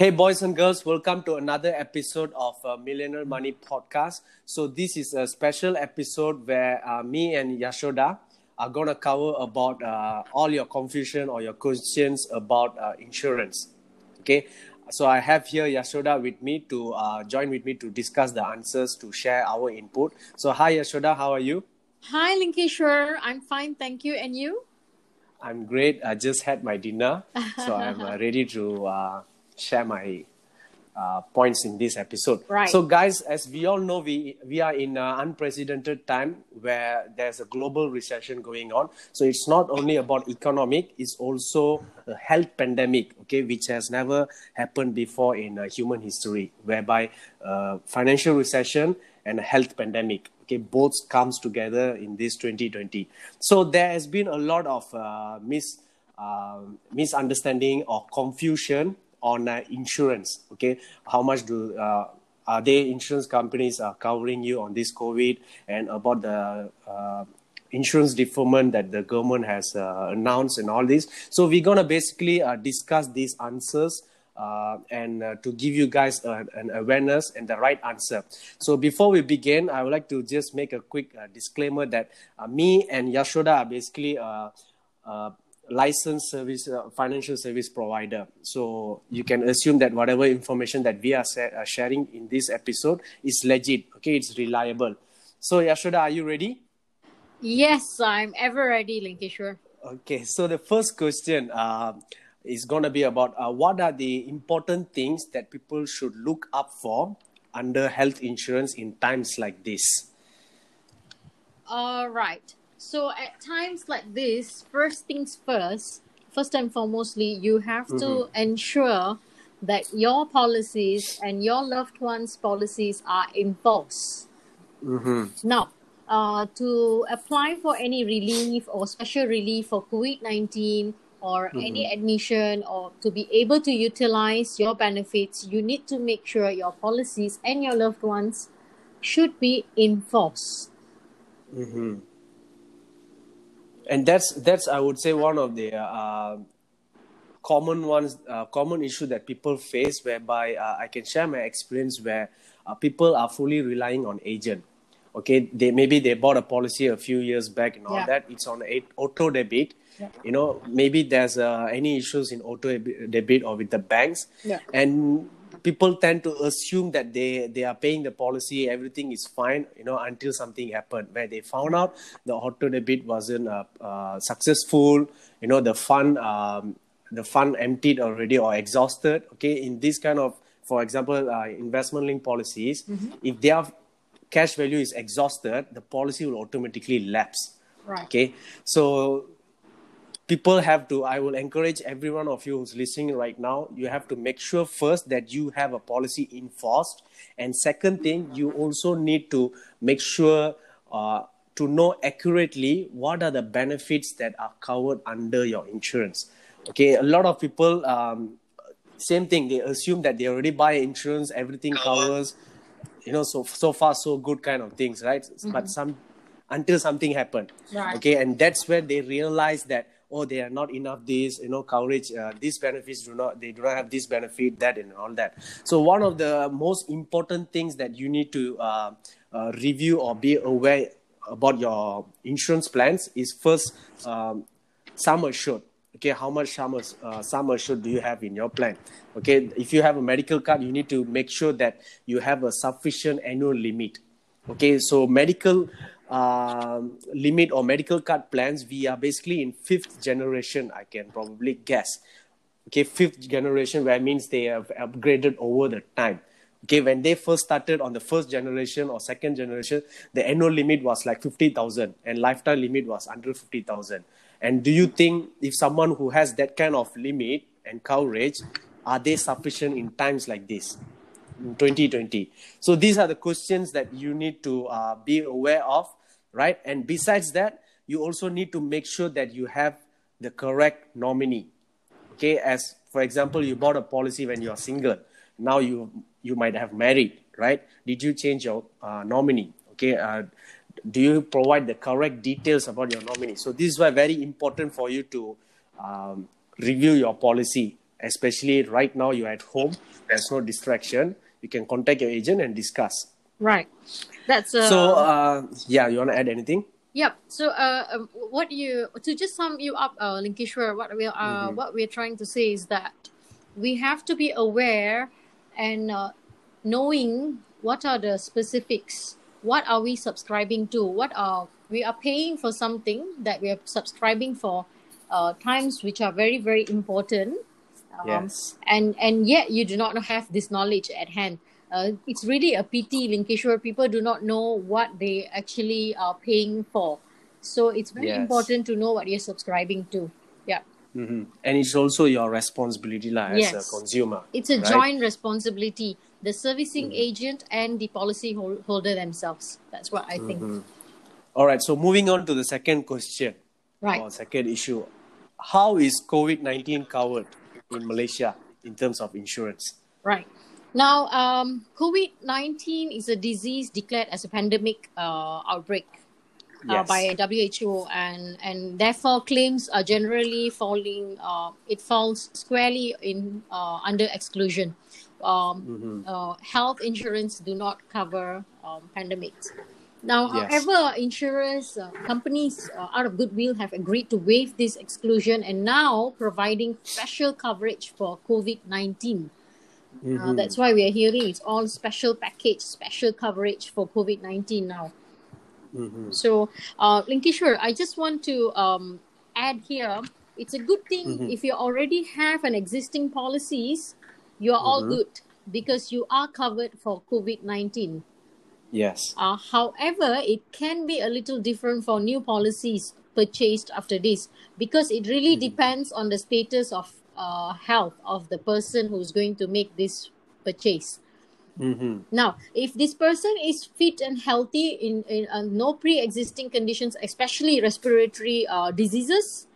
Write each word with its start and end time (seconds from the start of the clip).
Hey, 0.00 0.08
boys 0.08 0.40
and 0.40 0.56
girls, 0.56 0.86
welcome 0.86 1.22
to 1.24 1.34
another 1.34 1.74
episode 1.76 2.32
of 2.34 2.56
uh, 2.64 2.78
Millionaire 2.78 3.26
Money 3.26 3.52
Podcast. 3.52 4.22
So, 4.46 4.66
this 4.66 4.96
is 4.96 5.12
a 5.12 5.26
special 5.26 5.76
episode 5.76 6.46
where 6.46 6.80
uh, 6.88 7.02
me 7.02 7.34
and 7.34 7.60
Yashoda 7.60 8.16
are 8.56 8.70
going 8.70 8.86
to 8.86 8.94
cover 8.94 9.34
about 9.36 9.82
uh, 9.82 10.22
all 10.32 10.50
your 10.50 10.64
confusion 10.64 11.28
or 11.28 11.42
your 11.42 11.52
questions 11.52 12.26
about 12.32 12.78
uh, 12.78 12.92
insurance. 12.98 13.68
Okay, 14.20 14.46
so 14.88 15.04
I 15.04 15.18
have 15.18 15.46
here 15.46 15.66
Yashoda 15.66 16.16
with 16.18 16.40
me 16.40 16.60
to 16.70 16.94
uh, 16.94 17.22
join 17.24 17.50
with 17.50 17.66
me 17.66 17.74
to 17.74 17.90
discuss 17.90 18.32
the 18.32 18.42
answers, 18.42 18.96
to 19.04 19.12
share 19.12 19.46
our 19.46 19.68
input. 19.68 20.14
So, 20.34 20.52
hi, 20.52 20.76
Yashoda, 20.76 21.14
how 21.14 21.30
are 21.30 21.44
you? 21.44 21.62
Hi, 22.04 22.40
Linkeshwar. 22.40 23.16
I'm 23.20 23.42
fine, 23.42 23.74
thank 23.74 24.02
you. 24.06 24.14
And 24.14 24.34
you? 24.34 24.64
I'm 25.42 25.66
great. 25.66 26.00
I 26.02 26.14
just 26.14 26.44
had 26.44 26.64
my 26.64 26.78
dinner, 26.78 27.22
so 27.66 27.74
I'm 27.76 28.00
uh, 28.00 28.16
ready 28.20 28.46
to 28.46 28.86
uh, 28.86 29.22
share 29.60 29.84
my 29.84 30.24
uh, 30.96 31.20
points 31.32 31.64
in 31.64 31.78
this 31.78 31.96
episode. 31.96 32.42
Right. 32.48 32.68
So, 32.68 32.82
guys, 32.82 33.20
as 33.22 33.48
we 33.48 33.64
all 33.64 33.78
know, 33.78 34.00
we 34.00 34.36
we 34.44 34.60
are 34.60 34.74
in 34.74 34.96
an 34.96 35.20
unprecedented 35.20 36.06
time 36.06 36.44
where 36.60 37.06
there's 37.16 37.40
a 37.40 37.44
global 37.44 37.90
recession 37.90 38.42
going 38.42 38.72
on. 38.72 38.90
So 39.12 39.24
it's 39.24 39.48
not 39.48 39.70
only 39.70 39.96
about 39.96 40.28
economic; 40.28 40.92
it's 40.98 41.16
also 41.18 41.84
a 42.06 42.14
health 42.16 42.56
pandemic. 42.56 43.14
Okay, 43.22 43.42
which 43.42 43.68
has 43.68 43.90
never 43.90 44.28
happened 44.54 44.94
before 44.94 45.36
in 45.36 45.58
uh, 45.58 45.68
human 45.70 46.00
history, 46.00 46.52
whereby 46.64 47.10
uh, 47.44 47.78
financial 47.86 48.34
recession 48.34 48.96
and 49.24 49.38
a 49.38 49.42
health 49.42 49.76
pandemic. 49.76 50.30
Okay, 50.42 50.56
both 50.56 50.92
comes 51.08 51.38
together 51.38 51.94
in 51.94 52.16
this 52.16 52.36
2020. 52.36 53.08
So 53.38 53.62
there 53.62 53.90
has 53.92 54.06
been 54.08 54.26
a 54.26 54.36
lot 54.36 54.66
of 54.66 54.92
uh, 54.92 55.38
mis 55.40 55.78
uh, 56.18 56.58
misunderstanding 56.92 57.84
or 57.86 58.06
confusion 58.12 58.96
on 59.22 59.48
uh, 59.48 59.62
insurance. 59.70 60.40
Okay, 60.52 60.78
how 61.06 61.22
much 61.22 61.44
do 61.46 61.76
uh, 61.76 62.08
are 62.46 62.60
they 62.62 62.90
insurance 62.90 63.26
companies 63.26 63.80
are 63.80 63.94
covering 63.94 64.42
you 64.42 64.60
on 64.60 64.74
this 64.74 64.92
COVID 64.94 65.38
and 65.68 65.88
about 65.88 66.22
the 66.22 66.70
uh, 66.86 67.24
insurance 67.70 68.14
deferment 68.14 68.72
that 68.72 68.90
the 68.90 69.02
government 69.02 69.46
has 69.46 69.74
uh, 69.76 70.08
announced 70.10 70.58
and 70.58 70.68
all 70.68 70.86
this. 70.86 71.06
So 71.30 71.46
we're 71.46 71.62
gonna 71.62 71.84
basically 71.84 72.42
uh, 72.42 72.56
discuss 72.56 73.08
these 73.08 73.36
answers. 73.40 74.02
Uh, 74.36 74.78
and 74.90 75.22
uh, 75.22 75.34
to 75.42 75.52
give 75.52 75.74
you 75.74 75.86
guys 75.86 76.24
uh, 76.24 76.44
an 76.54 76.70
awareness 76.70 77.30
and 77.36 77.46
the 77.46 77.56
right 77.58 77.78
answer. 77.84 78.24
So 78.58 78.74
before 78.78 79.10
we 79.10 79.20
begin, 79.20 79.68
I 79.68 79.82
would 79.82 79.92
like 79.92 80.08
to 80.08 80.22
just 80.22 80.54
make 80.54 80.72
a 80.72 80.80
quick 80.80 81.14
uh, 81.14 81.26
disclaimer 81.26 81.84
that 81.86 82.10
uh, 82.38 82.46
me 82.46 82.88
and 82.88 83.12
Yashoda 83.12 83.58
are 83.58 83.64
basically 83.66 84.16
uh, 84.16 84.48
uh, 85.04 85.30
licensed 85.70 86.30
service 86.30 86.68
uh, 86.68 86.90
financial 86.90 87.36
service 87.36 87.68
provider. 87.68 88.26
So 88.42 89.02
you 89.10 89.24
can 89.24 89.48
assume 89.48 89.78
that 89.78 89.92
whatever 89.92 90.24
information 90.24 90.82
that 90.82 91.00
we 91.00 91.14
are 91.14 91.24
sa- 91.24 91.52
uh, 91.60 91.64
sharing 91.64 92.08
in 92.12 92.28
this 92.28 92.50
episode 92.50 93.00
is 93.22 93.42
legit 93.44 93.84
okay? 93.96 94.16
It's 94.16 94.36
reliable. 94.36 94.96
So 95.38 95.58
yashoda 95.58 96.00
are 96.00 96.10
you 96.10 96.26
ready? 96.26 96.62
Yes, 97.40 98.00
I'm 98.00 98.34
ever 98.36 98.68
ready, 98.68 99.00
Linkeshwar. 99.00 99.56
okay 99.84 100.24
so 100.24 100.46
the 100.46 100.58
first 100.58 100.96
question 100.96 101.50
uh, 101.52 101.92
is 102.44 102.64
going 102.64 102.82
to 102.82 102.90
be 102.90 103.02
about 103.02 103.34
uh, 103.38 103.50
what 103.50 103.80
are 103.80 103.92
the 103.92 104.28
important 104.28 104.92
things 104.92 105.26
that 105.32 105.50
people 105.50 105.86
should 105.86 106.14
look 106.16 106.48
up 106.52 106.70
for 106.82 107.16
under 107.54 107.88
health 107.88 108.20
insurance 108.22 108.74
in 108.74 108.94
times 108.96 109.38
like 109.38 109.64
this? 109.64 109.82
All 111.66 112.08
right. 112.08 112.54
So 112.80 113.10
at 113.10 113.38
times 113.44 113.90
like 113.90 114.14
this, 114.14 114.64
first 114.72 115.04
things 115.04 115.36
first, 115.44 116.00
first 116.32 116.54
and 116.54 116.72
foremostly, 116.72 117.36
you 117.36 117.58
have 117.58 117.86
to 117.98 118.30
ensure 118.34 119.18
that 119.60 119.92
your 119.92 120.24
policies 120.24 121.20
and 121.22 121.44
your 121.44 121.62
loved 121.62 122.00
ones' 122.00 122.38
policies 122.38 123.02
are 123.06 123.26
enforced. 123.36 124.28
mm-hmm. 124.82 125.28
Now, 125.44 125.68
uh, 126.08 126.46
to 126.54 127.04
apply 127.10 127.58
for 127.60 127.76
any 127.76 128.02
relief 128.02 128.64
or 128.72 128.86
special 128.86 129.26
relief 129.26 129.66
for 129.66 129.84
COVID 129.84 130.22
19 130.22 130.94
or 131.20 131.52
any 131.54 131.84
admission 131.84 132.64
or 132.64 132.92
to 133.02 133.10
be 133.10 133.28
able 133.30 133.60
to 133.60 133.70
utilize 133.70 134.58
your 134.58 134.74
benefits, 134.74 135.46
you 135.52 135.60
need 135.60 135.86
to 135.88 135.98
make 135.98 136.24
sure 136.24 136.48
your 136.48 136.72
policies 136.72 137.40
and 137.44 137.62
your 137.62 137.76
loved 137.76 138.02
ones 138.02 138.48
should 139.02 139.38
be 139.38 139.66
enforced. 139.76 140.70
Mm-hmm. 141.54 142.08
And 143.90 144.06
that's 144.06 144.32
that's 144.34 144.68
I 144.68 144.78
would 144.78 144.98
say 145.00 145.12
one 145.12 145.36
of 145.36 145.56
the 145.56 145.74
uh, 145.74 146.36
common 147.42 147.86
ones, 147.86 148.16
uh, 148.28 148.44
common 148.46 148.84
issue 148.84 149.06
that 149.06 149.26
people 149.26 149.56
face, 149.56 150.04
whereby 150.04 150.54
uh, 150.54 150.76
I 150.78 150.86
can 150.86 151.04
share 151.04 151.26
my 151.26 151.38
experience 151.38 152.00
where 152.00 152.30
uh, 152.66 152.74
people 152.74 153.16
are 153.16 153.28
fully 153.28 153.60
relying 153.62 154.06
on 154.06 154.20
agent. 154.24 154.62
Okay, 155.12 155.50
they 155.52 155.72
maybe 155.72 155.98
they 155.98 156.14
bought 156.14 156.36
a 156.36 156.42
policy 156.42 156.86
a 156.86 156.96
few 156.96 157.18
years 157.18 157.48
back 157.48 157.76
and 157.76 157.84
all 157.86 157.96
Yeah. 157.96 158.06
that. 158.06 158.24
It's 158.28 158.46
on 158.46 158.62
auto 158.96 159.28
debit. 159.30 159.74
Yeah. 159.98 160.08
You 160.22 160.30
know, 160.32 160.62
maybe 160.68 161.02
there's 161.02 161.36
uh, 161.36 161.66
any 161.72 161.98
issues 161.98 162.30
in 162.30 162.40
auto 162.42 162.78
debit 162.78 163.42
or 163.42 163.56
with 163.56 163.70
the 163.70 163.80
banks, 163.80 164.28
Yeah. 164.44 164.60
and 164.72 165.28
people 165.62 165.96
tend 165.96 166.22
to 166.24 166.32
assume 166.44 166.90
that 166.92 167.12
they 167.12 167.46
they 167.46 167.64
are 167.64 167.74
paying 167.74 168.02
the 168.02 168.10
policy 168.10 168.68
everything 168.68 169.12
is 169.12 169.26
fine 169.26 169.66
you 169.76 169.84
know 169.84 169.98
until 169.98 170.32
something 170.32 170.68
happened. 170.70 171.08
Where 171.12 171.26
they 171.26 171.40
found 171.40 171.74
out 171.74 171.94
the 172.26 172.34
auto 172.34 172.68
debit 172.68 173.04
wasn't 173.04 173.48
uh, 173.48 173.64
uh, 173.80 174.20
successful 174.20 175.08
you 175.40 175.48
know 175.48 175.60
the 175.60 175.74
fund 175.74 176.18
um, 176.18 176.76
the 177.12 177.24
fund 177.24 177.56
emptied 177.58 178.00
already 178.00 178.38
or 178.38 178.54
exhausted 178.54 179.22
okay? 179.34 179.54
In 179.62 179.80
this 179.80 179.98
kind 179.98 180.18
of 180.18 180.34
for 180.62 180.82
example 180.82 181.30
uh, 181.30 181.46
investment 181.48 182.06
linked 182.06 182.24
policies 182.24 182.84
if 183.22 183.40
their 183.40 183.64
cash 184.30 184.54
value 184.54 184.78
is 184.78 184.92
exhausted 184.92 185.66
the 185.72 185.80
policy 185.80 186.26
will 186.26 186.36
automatically 186.38 187.00
lapse 187.00 187.56
Right. 187.84 188.04
okay? 188.04 188.34
So 188.64 189.26
people 190.30 190.60
have 190.60 190.86
to 190.90 191.02
i 191.12 191.18
will 191.18 191.34
encourage 191.34 191.80
every 191.92 192.10
one 192.16 192.28
of 192.28 192.46
you 192.46 192.56
who's 192.56 192.74
listening 192.80 193.08
right 193.20 193.40
now 193.44 193.68
you 193.74 193.88
have 193.88 194.06
to 194.06 194.14
make 194.26 194.38
sure 194.38 194.64
first 194.64 195.08
that 195.08 195.32
you 195.32 195.50
have 195.50 195.72
a 195.72 195.78
policy 195.78 196.28
enforced. 196.32 197.02
And 197.36 197.56
second 197.56 198.02
thing 198.02 198.30
you 198.32 198.50
also 198.52 198.94
need 198.94 199.30
to 199.32 199.52
make 199.80 200.00
sure 200.00 200.54
uh, 200.92 201.22
to 201.56 201.66
know 201.66 201.94
accurately 202.02 202.88
what 202.92 203.22
are 203.22 203.30
the 203.30 203.42
benefits 203.42 204.12
that 204.14 204.34
are 204.38 204.52
covered 204.60 205.00
under 205.04 205.44
your 205.44 205.66
insurance. 205.66 206.30
Okay 206.68 206.94
a 206.94 207.02
lot 207.02 207.26
of 207.26 207.40
people 207.40 207.84
um, 207.86 208.34
same 208.98 209.26
thing 209.26 209.48
they 209.48 209.60
assume 209.60 210.02
that 210.02 210.18
they 210.18 210.28
already 210.28 210.50
buy 210.50 210.72
insurance 210.72 211.32
everything 211.34 211.72
covers 211.72 212.34
you 213.04 213.12
know 213.12 213.24
so 213.24 213.42
so 213.42 213.72
far 213.72 213.94
so 213.94 214.16
good 214.16 214.42
kind 214.42 214.62
of 214.62 214.74
things 214.74 215.02
right? 215.02 215.26
But 215.52 215.68
some 215.70 215.96
until 216.50 216.78
something 216.78 217.12
happened. 217.12 217.52
Right. 217.72 217.96
okay 217.96 218.14
and 218.22 218.38
that's 218.38 218.68
where 218.68 218.80
they 218.80 219.00
realize 219.00 219.64
that 219.64 219.88
oh 220.10 220.24
they 220.24 220.40
are 220.40 220.50
not 220.50 220.72
enough 220.74 221.04
this 221.06 221.38
you 221.38 221.48
know 221.48 221.62
coverage 221.62 222.12
uh, 222.12 222.32
these 222.40 222.58
benefits 222.58 223.04
do 223.04 223.14
not 223.14 223.40
they 223.40 223.52
do 223.52 223.62
not 223.62 223.76
have 223.76 223.90
this 223.90 224.06
benefit 224.06 224.58
that 224.58 224.78
and 224.78 224.92
all 224.92 225.12
that. 225.14 225.34
So 225.64 225.80
one 225.80 226.02
of 226.02 226.18
the 226.18 226.48
most 226.52 226.90
important 226.90 227.52
things 227.52 227.76
that 227.76 227.96
you 227.96 228.08
need 228.08 228.32
to 228.32 228.58
uh, 228.58 228.94
uh, 229.32 229.52
review 229.52 230.00
or 230.00 230.14
be 230.14 230.36
aware 230.36 230.88
about 231.28 231.58
your 231.58 232.06
insurance 232.24 232.68
plans 232.68 233.08
is 233.14 233.36
first 233.40 233.72
um, 234.04 234.44
sum 234.94 235.24
assured. 235.24 235.62
Okay 235.96 236.10
how 236.10 236.30
much 236.30 236.54
sum, 236.54 236.74
uh, 237.02 237.22
sum 237.22 237.50
assured 237.50 237.82
do 237.82 237.90
you 237.90 238.00
have 238.00 238.22
in 238.24 238.34
your 238.34 238.48
plan? 238.48 238.76
Okay 239.16 239.50
if 239.56 239.72
you 239.72 239.82
have 239.82 239.96
a 239.96 240.02
medical 240.02 240.40
card 240.40 240.62
you 240.62 240.72
need 240.72 240.88
to 240.88 241.04
make 241.04 241.30
sure 241.30 241.52
that 241.52 241.80
you 242.06 242.18
have 242.18 242.42
a 242.44 242.52
sufficient 242.52 243.20
annual 243.24 243.54
limit. 243.54 243.98
Okay 244.48 244.78
so 244.78 245.06
medical 245.06 245.68
um, 246.10 246.98
limit 247.14 247.52
or 247.52 247.62
medical 247.62 248.00
card 248.00 248.30
plans 248.30 248.66
we 248.68 248.86
are 248.86 248.96
basically 248.96 249.40
in 249.40 249.52
fifth 249.52 250.02
generation 250.02 250.70
i 250.74 250.84
can 250.84 251.10
probably 251.10 251.54
guess. 251.54 252.00
Okay 252.66 252.84
fifth 252.84 253.28
generation 253.28 253.84
where 253.84 253.98
means 254.00 254.28
they 254.28 254.44
have 254.44 254.70
upgraded 254.78 255.36
over 255.38 255.68
the 255.68 255.82
time. 255.96 256.20
Okay 256.64 256.80
when 256.80 257.02
they 257.02 257.14
first 257.14 257.44
started 257.44 257.80
on 257.80 257.92
the 257.92 258.00
first 258.00 258.30
generation 258.30 258.90
or 258.90 259.00
second 259.00 259.36
generation 259.36 259.82
the 260.12 260.26
annual 260.26 260.50
limit 260.50 260.82
was 260.82 261.06
like 261.06 261.22
50000 261.22 261.94
and 262.04 262.18
lifetime 262.18 262.60
limit 262.60 262.86
was 262.86 263.06
under 263.06 263.32
50000 263.32 264.04
and 264.42 264.62
do 264.62 264.70
you 264.70 264.86
think 264.86 265.30
if 265.40 265.54
someone 265.54 265.94
who 265.94 266.10
has 266.10 266.34
that 266.34 266.56
kind 266.56 266.74
of 266.74 266.94
limit 266.96 267.44
and 267.64 267.82
coverage 267.82 268.40
are 268.84 268.98
they 268.98 269.16
sufficient 269.16 269.76
in 269.76 269.90
times 269.92 270.28
like 270.28 270.46
this 270.46 270.76
2020 271.38 272.30
so 272.60 272.76
these 272.76 272.98
are 272.98 273.06
the 273.06 273.14
questions 273.14 273.72
that 273.72 273.92
you 273.94 274.12
need 274.12 274.42
to 274.42 274.66
uh, 274.66 274.94
be 275.04 275.20
aware 275.20 275.64
of 275.64 275.88
right 276.32 276.58
and 276.64 276.86
besides 276.86 277.32
that 277.32 277.62
you 277.86 278.02
also 278.02 278.28
need 278.28 278.52
to 278.52 278.60
make 278.60 278.86
sure 278.86 279.08
that 279.08 279.34
you 279.34 279.46
have 279.46 279.76
the 280.20 280.30
correct 280.30 280.94
nominee 280.94 281.46
okay 282.12 282.38
as 282.38 282.76
for 282.90 283.02
example 283.02 283.44
you 283.44 283.56
bought 283.56 283.76
a 283.76 283.82
policy 283.82 284.26
when 284.26 284.40
you 284.42 284.50
are 284.50 284.56
single 284.56 284.96
now 285.38 285.58
you 285.58 285.90
you 286.22 286.36
might 286.36 286.54
have 286.54 286.72
married 286.72 287.18
right 287.36 287.62
did 287.86 288.02
you 288.02 288.12
change 288.14 288.44
your 288.44 288.64
uh, 288.82 289.02
nominee 289.04 289.52
okay 289.72 289.96
uh, 289.96 290.22
do 290.90 291.00
you 291.00 291.22
provide 291.22 291.66
the 291.66 291.74
correct 291.74 292.22
details 292.22 292.68
about 292.68 292.92
your 292.92 293.02
nominee 293.02 293.34
so 293.36 293.52
this 293.52 293.68
is 293.68 293.78
why 293.78 293.90
very 293.90 294.22
important 294.22 294.72
for 294.72 294.88
you 294.90 295.02
to 295.02 295.36
um, 295.82 296.28
review 296.58 296.92
your 296.92 297.14
policy 297.14 297.76
especially 298.02 298.62
right 298.62 298.94
now 298.94 299.10
you're 299.10 299.28
at 299.28 299.42
home. 299.42 299.72
There's 300.08 300.28
no 300.30 300.40
distraction. 300.40 301.16
You 301.42 301.48
can 301.48 301.66
contact 301.66 302.00
your 302.00 302.10
agent 302.10 302.40
and 302.40 302.54
discuss. 302.54 303.06
Right. 303.40 303.68
That's 304.28 304.54
uh, 304.54 304.68
So 304.68 304.94
uh, 304.94 305.42
yeah, 305.66 305.88
you 305.88 305.98
want 305.98 306.10
to 306.12 306.18
add 306.18 306.28
anything? 306.28 306.64
Yep. 306.92 307.16
So, 307.28 307.48
uh, 307.50 307.86
um, 307.92 308.08
what 308.12 308.50
you 308.52 308.88
to 309.02 309.14
just 309.14 309.36
sum 309.36 309.58
you 309.58 309.74
up, 309.74 309.94
uh, 309.98 310.14
Linkeshwar, 310.20 310.76
what 310.76 310.94
we 310.96 311.06
are 311.06 311.14
uh, 311.16 311.50
what 311.50 311.72
we're 311.72 311.86
trying 311.86 312.16
to 312.18 312.26
say 312.26 312.52
is 312.52 312.66
that 312.66 312.92
we 313.56 313.76
have 313.76 314.04
to 314.06 314.14
be 314.14 314.32
aware 314.34 315.10
and 315.56 315.90
uh, 315.90 316.10
knowing 316.64 317.38
what 317.62 317.84
are 317.84 317.98
the 317.98 318.18
specifics. 318.18 319.16
What 319.42 319.64
are 319.66 319.80
we 319.80 319.96
subscribing 319.96 320.68
to? 320.68 320.84
What 320.84 321.12
are 321.16 321.48
we 321.70 321.82
are 321.84 321.94
paying 321.94 322.36
for 322.36 322.52
something 322.52 323.06
that 323.20 323.40
we 323.40 323.50
are 323.50 323.60
subscribing 323.64 324.34
for 324.34 324.66
uh, 325.10 325.32
times 325.34 325.82
which 325.82 326.00
are 326.00 326.12
very 326.12 326.38
very 326.38 326.66
important. 326.68 327.38
Um, 327.98 328.08
Yes. 328.08 328.58
And 328.66 328.98
and 328.98 329.28
yet 329.28 329.50
you 329.50 329.64
do 329.64 329.76
not 329.76 329.96
have 330.06 330.32
this 330.32 330.50
knowledge 330.50 330.90
at 330.90 331.10
hand. 331.10 331.38
Uh, 331.70 331.92
it's 332.06 332.24
really 332.24 332.54
a 332.54 332.64
pity, 332.64 333.08
Linkeshwar. 333.08 333.62
People 333.62 333.86
do 333.88 334.02
not 334.02 334.24
know 334.24 334.58
what 334.58 334.98
they 334.98 335.26
actually 335.32 335.94
are 335.96 336.14
paying 336.14 336.64
for. 336.72 336.98
So 337.40 337.68
it's 337.70 337.90
very 337.92 338.08
Yes. 338.08 338.18
important 338.18 338.66
to 338.66 338.76
know 338.76 338.92
what 338.92 339.06
you're 339.06 339.22
subscribing 339.22 339.86
to. 339.92 340.10
Yeah. 340.46 340.60
hmm 340.92 341.30
And 341.44 341.56
it's 341.56 341.74
also 341.74 342.04
your 342.10 342.28
responsibility 342.30 343.10
lah, 343.10 343.30
as 343.30 343.54
a 343.54 343.62
consumer. 343.62 344.26
It's 344.34 344.50
a 344.50 344.58
right? 344.58 344.66
joint 344.66 344.98
responsibility, 345.00 345.96
the 346.22 346.32
servicing 346.32 346.92
agent 346.92 347.44
and 347.50 347.78
the 347.78 347.86
policy 347.88 348.34
holder 348.34 348.94
themselves. 348.94 349.62
That's 349.70 349.92
what 349.92 350.04
I 350.10 350.18
think. 350.18 350.42
All 351.34 351.46
right. 351.46 351.62
So 351.62 351.76
moving 351.76 352.10
on 352.10 352.26
to 352.26 352.34
the 352.34 352.44
second 352.44 352.84
question 352.84 353.34
Right. 353.80 354.02
or 354.02 354.10
second 354.10 354.50
issue, 354.50 354.84
how 355.38 355.78
is 355.78 356.02
COVID 356.04 356.42
nineteen 356.42 356.84
covered 356.84 357.24
in 357.70 357.86
Malaysia 357.86 358.34
in 358.66 358.74
terms 358.74 359.00
of 359.00 359.14
insurance? 359.14 359.78
Right. 360.02 360.26
Now, 360.72 361.06
um, 361.08 361.66
COVID 361.76 362.22
19 362.22 362.92
is 362.92 363.08
a 363.08 363.16
disease 363.16 363.70
declared 363.70 364.08
as 364.10 364.24
a 364.24 364.28
pandemic 364.28 364.88
uh, 364.96 365.42
outbreak 365.48 365.86
uh, 366.68 366.84
Yes. 366.84 366.88
by 366.88 367.16
WHO, 367.18 367.86
and, 367.90 368.38
and 368.42 368.78
therefore 368.78 369.22
claims 369.22 369.68
are 369.68 369.82
generally 369.82 370.50
falling, 370.50 371.16
uh, 371.20 371.50
it 371.66 371.80
falls 371.80 372.30
squarely 372.34 372.94
in 373.02 373.42
uh, 373.50 373.80
under 373.84 374.06
exclusion. 374.12 374.76
Um, 375.24 376.04
uh, 376.06 376.34
health 376.40 376.80
insurance 376.80 377.40
do 377.40 377.54
not 377.54 377.78
cover 377.90 378.44
um, 378.64 378.88
pandemics. 378.96 379.48
Now, 380.02 380.32
Yes. 380.32 380.64
however, 380.64 380.96
insurers, 380.96 381.76
uh, 381.76 381.90
companies 382.06 382.70
uh, 382.78 382.88
out 382.94 383.04
of 383.04 383.18
goodwill 383.18 383.54
have 383.56 383.72
agreed 383.72 384.08
to 384.10 384.16
waive 384.16 384.56
this 384.56 384.76
exclusion 384.76 385.42
and 385.42 385.64
now 385.64 386.14
providing 386.16 386.78
special 386.84 387.32
coverage 387.34 387.92
for 387.92 388.18
COVID 388.28 388.60
19. 388.66 389.30
Uh, 390.02 390.32
that's 390.32 390.56
why 390.56 390.72
we 390.72 390.86
are 390.88 390.92
hearing 390.92 391.28
it's 391.28 391.40
all 391.40 391.66
special 391.68 392.14
package, 392.14 392.60
special 392.60 393.12
coverage 393.12 393.70
for 393.70 393.86
COVID 393.88 394.22
19 394.22 394.66
now. 394.66 394.92
So, 396.10 396.48
uh, 396.78 397.02
Linkeshwar, 397.02 397.58
I 397.60 397.72
just 397.72 397.96
want 397.96 398.24
to 398.24 398.52
um, 398.56 399.00
add 399.36 399.60
here 399.68 400.00
it's 400.40 400.54
a 400.54 400.58
good 400.58 400.86
thing 400.86 401.30
if 401.30 401.44
you 401.44 401.52
already 401.52 402.02
have 402.02 402.44
an 402.44 402.54
existing 402.54 403.10
policies, 403.10 403.94
you 404.38 404.52
are 404.54 404.58
all 404.58 404.88
good 404.88 405.20
because 405.50 405.92
you 405.92 406.06
are 406.08 406.28
covered 406.28 406.78
for 406.78 407.02
COVID 407.12 407.42
19. 407.42 408.02
Yes. 408.72 409.14
Uh, 409.18 409.36
however, 409.36 410.16
it 410.24 410.40
can 410.50 410.86
be 410.86 410.98
a 410.98 411.08
little 411.08 411.38
different 411.40 411.84
for 411.84 412.00
new 412.00 412.22
policies 412.22 412.94
purchased 413.14 413.70
after 413.76 413.98
this 413.98 414.30
because 414.56 414.90
it 414.90 415.08
really 415.08 415.36
depends 415.36 415.92
on 415.92 416.08
the 416.08 416.16
status 416.16 416.72
of 416.72 416.99
uh, 417.20 417.52
health 417.52 417.94
of 418.04 418.28
the 418.30 418.38
person 418.38 418.88
who's 418.88 419.12
going 419.12 419.36
to 419.36 419.46
make 419.46 419.76
this 419.76 420.10
purchase. 420.42 421.00
Mm-hmm. 421.58 422.08
Now, 422.10 422.36
if 422.54 422.72
this 422.72 422.94
person 422.94 423.34
is 423.44 423.64
fit 423.64 424.00
and 424.00 424.18
healthy 424.18 424.68
in, 424.80 425.04
in 425.04 425.28
uh, 425.28 425.42
no 425.42 425.74
pre-existing 425.74 426.48
conditions, 426.48 426.96
especially 427.02 427.60
respiratory 427.60 428.46
uh, 428.48 428.70
diseases 428.70 429.46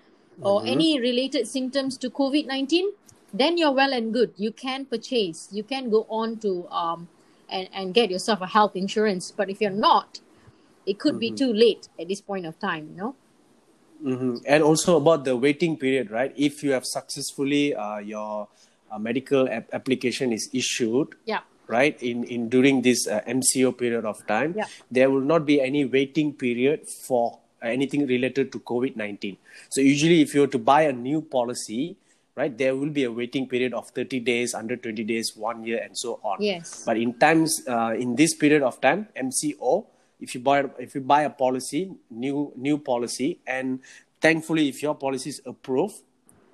or 0.43 0.67
any 0.67 1.01
related 1.01 1.47
symptoms 1.47 1.97
to 1.99 2.11
COVID-19, 2.11 2.91
then 3.33 3.57
you're 3.57 3.73
well 3.73 3.93
and 3.93 4.13
good. 4.13 4.35
You 4.37 4.53
can 4.53 4.85
purchase. 4.85 5.49
You 5.51 5.63
can 5.63 5.89
go 5.89 6.07
on 6.11 6.39
to 6.39 6.69
um, 6.69 7.09
and, 7.49 7.69
and 7.73 7.95
get 7.95 8.11
yourself 8.11 8.43
a 8.43 8.47
health 8.49 8.77
insurance. 8.77 9.31
But 9.31 9.49
if 9.49 9.61
you're 9.61 9.71
not, 9.71 10.21
it 10.87 10.99
could 10.99 11.19
be 11.19 11.31
too 11.31 11.53
late 11.53 11.89
at 11.99 12.09
this 12.09 12.21
point 12.21 12.45
of 12.45 12.59
time, 12.59 12.91
you 12.91 12.97
know? 12.97 13.15
Hmm 14.05 14.37
And 14.47 14.63
also 14.63 14.97
about 14.97 15.25
the 15.25 15.35
waiting 15.37 15.77
period, 15.77 16.11
right? 16.11 16.33
If 16.37 16.63
you 16.63 16.73
have 16.73 16.85
successfully 16.85 17.75
uh, 17.75 17.99
your 17.99 18.49
uh, 18.93 18.99
medical 18.99 19.49
ap- 19.49 19.73
application 19.73 20.33
is 20.33 20.49
issued, 20.53 21.17
Yeah. 21.33 21.41
right 21.75 21.97
in 22.03 22.25
in 22.37 22.49
during 22.53 22.83
this 22.87 23.07
uh, 23.09 23.21
MCO 23.35 23.73
period 23.83 24.05
of 24.05 24.21
time, 24.33 24.53
Yeah. 24.61 24.69
there 24.91 25.09
will 25.11 25.25
not 25.33 25.47
be 25.51 25.57
any 25.67 25.85
waiting 25.97 26.33
period 26.45 26.85
for 27.09 27.23
anything 27.75 28.07
related 28.07 28.53
to 28.53 28.61
COVID 28.71 28.97
nineteen. 29.03 29.39
So 29.71 29.81
usually, 29.81 30.21
if 30.27 30.35
you 30.35 30.43
were 30.45 30.53
to 30.57 30.61
buy 30.73 30.83
a 30.89 30.93
new 30.93 31.23
policy, 31.37 31.97
right, 32.37 32.53
there 32.63 32.77
will 32.77 32.93
be 32.99 33.05
a 33.09 33.13
waiting 33.21 33.49
period 33.55 33.73
of 33.73 33.89
thirty 33.99 34.21
days, 34.21 34.53
under 34.61 34.77
twenty 34.77 35.05
days, 35.13 35.33
one 35.49 35.65
year, 35.65 35.81
and 35.83 35.97
so 36.05 36.21
on. 36.23 36.45
Yes. 36.51 36.75
But 36.85 37.01
in 37.07 37.15
times 37.27 37.57
uh, 37.67 37.95
in 38.07 38.17
this 38.21 38.37
period 38.45 38.63
of 38.63 38.79
time, 38.85 39.09
MCO, 39.17 39.87
if 40.25 40.35
you 40.35 40.41
buy 40.41 40.65
if 40.79 40.95
you 40.95 41.03
buy 41.03 41.23
a 41.23 41.31
policy, 41.31 41.93
new 42.11 42.53
new 42.57 42.79
policy, 42.79 43.39
and 43.47 43.81
thankfully, 44.21 44.69
if 44.73 44.83
your 44.83 44.95
policy 44.95 45.31
is 45.37 45.41
approved, 45.45 46.01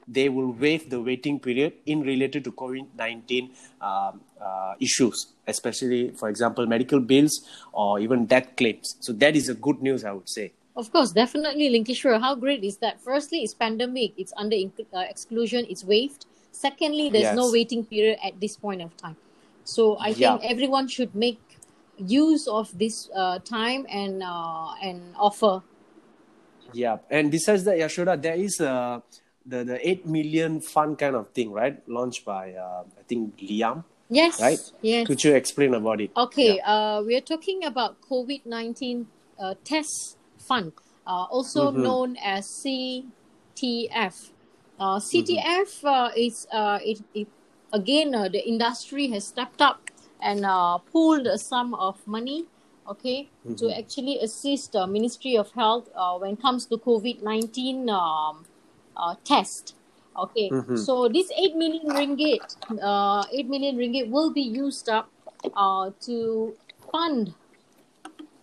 they 0.06 0.28
will 0.28 0.52
waive 0.52 0.90
the 0.90 1.00
waiting 1.00 1.38
period 1.38 1.72
in 1.86 2.02
related 2.02 2.42
to 2.44 2.52
COVID 2.52 2.86
nineteen 2.98 3.52
um, 3.80 4.20
uh, 4.42 4.74
issues, 4.80 5.26
especially 5.46 6.10
for 6.22 6.28
example 6.28 6.66
medical 6.66 7.00
bills 7.00 7.40
or 7.72 8.00
even 8.00 8.26
death 8.26 8.56
claims. 8.56 8.96
So 9.00 9.12
that 9.22 9.36
is 9.36 9.48
a 9.48 9.54
good 9.54 9.80
news, 9.80 10.04
I 10.04 10.12
would 10.12 10.28
say. 10.28 10.52
Of 10.76 10.90
course, 10.92 11.12
definitely, 11.12 11.68
Linkeshwar. 11.70 12.20
How 12.20 12.34
great 12.34 12.64
is 12.64 12.76
that? 12.78 13.00
Firstly, 13.00 13.42
it's 13.44 13.54
pandemic. 13.54 14.12
It's 14.16 14.32
under 14.36 14.56
inc- 14.56 14.86
uh, 14.94 15.04
exclusion. 15.14 15.66
It's 15.68 15.84
waived. 15.84 16.26
Secondly, 16.52 17.10
there's 17.10 17.36
no 17.36 17.50
waiting 17.50 17.84
period 17.84 18.18
at 18.24 18.40
this 18.40 18.56
point 18.56 18.82
of 18.82 18.96
time. 18.96 19.16
So 19.64 19.98
I 19.98 20.10
Yeah. 20.10 20.38
think 20.38 20.50
everyone 20.50 20.88
should 20.88 21.14
make 21.14 21.40
use 22.00 22.48
of 22.48 22.76
this 22.78 23.08
uh, 23.14 23.38
time 23.40 23.86
and 23.90 24.22
uh, 24.22 24.72
and 24.82 25.14
offer. 25.18 25.62
Yeah, 26.72 26.98
and 27.10 27.30
besides 27.30 27.64
that, 27.64 27.78
Yashoda, 27.78 28.20
there 28.20 28.34
is 28.36 28.60
a 28.60 29.02
the 29.44 29.64
the 29.64 29.78
eight 29.88 30.06
million 30.06 30.60
fund 30.60 30.98
kind 30.98 31.16
of 31.16 31.30
thing, 31.30 31.52
right? 31.52 31.76
Launched 31.88 32.24
by 32.24 32.52
uh, 32.54 32.84
I 32.98 33.02
think 33.08 33.34
LIAM, 33.40 33.84
Yes. 34.08 34.40
right? 34.40 34.58
Yes. 34.82 35.06
Could 35.06 35.24
you 35.24 35.34
explain 35.34 35.74
about 35.74 36.00
it? 36.00 36.10
Okay, 36.16 36.60
uh, 36.60 37.02
we 37.02 37.16
are 37.16 37.20
talking 37.24 37.64
about 37.64 38.00
COVID 38.08 38.46
19 38.46 39.06
uh, 39.38 39.54
test 39.64 40.16
fund, 40.38 40.72
uh, 41.06 41.26
also 41.30 41.70
Mhm. 41.70 41.82
known 41.82 42.16
as 42.22 42.46
CTF. 42.62 44.32
Uh, 44.78 44.98
CTF 44.98 45.84
uh, 45.84 46.10
is 46.16 46.46
uh, 46.52 46.78
it, 46.82 47.02
it 47.14 47.28
again 47.72 48.14
uh, 48.14 48.28
the 48.28 48.40
industry 48.46 49.08
has 49.08 49.26
stepped 49.28 49.60
up 49.60 49.89
and 50.22 50.44
uh, 50.44 50.78
pooled 50.78 51.26
a 51.26 51.38
sum 51.38 51.74
of 51.74 52.06
money, 52.06 52.46
okay, 52.88 53.28
to 53.56 53.70
actually 53.76 54.18
assist 54.18 54.72
the 54.72 54.86
Ministry 54.86 55.36
of 55.36 55.50
Health 55.52 55.88
uh, 55.94 56.18
when 56.18 56.32
it 56.34 56.42
comes 56.42 56.66
to 56.66 56.76
COVID 56.76 57.22
19 57.22 57.88
um, 57.90 58.44
uh, 58.96 59.14
test. 59.24 59.74
Okay, 60.16 60.50
Mhm. 60.50 60.76
so 60.76 61.08
this 61.08 61.30
8 61.36 61.56
million 61.56 61.86
ringgit, 61.86 62.56
uh, 62.82 63.24
8 63.32 63.48
million 63.48 63.76
ringgit 63.76 64.10
will 64.10 64.30
be 64.32 64.42
used 64.42 64.88
up 64.88 65.10
uh, 65.54 65.90
to 66.00 66.54
fund 66.90 67.34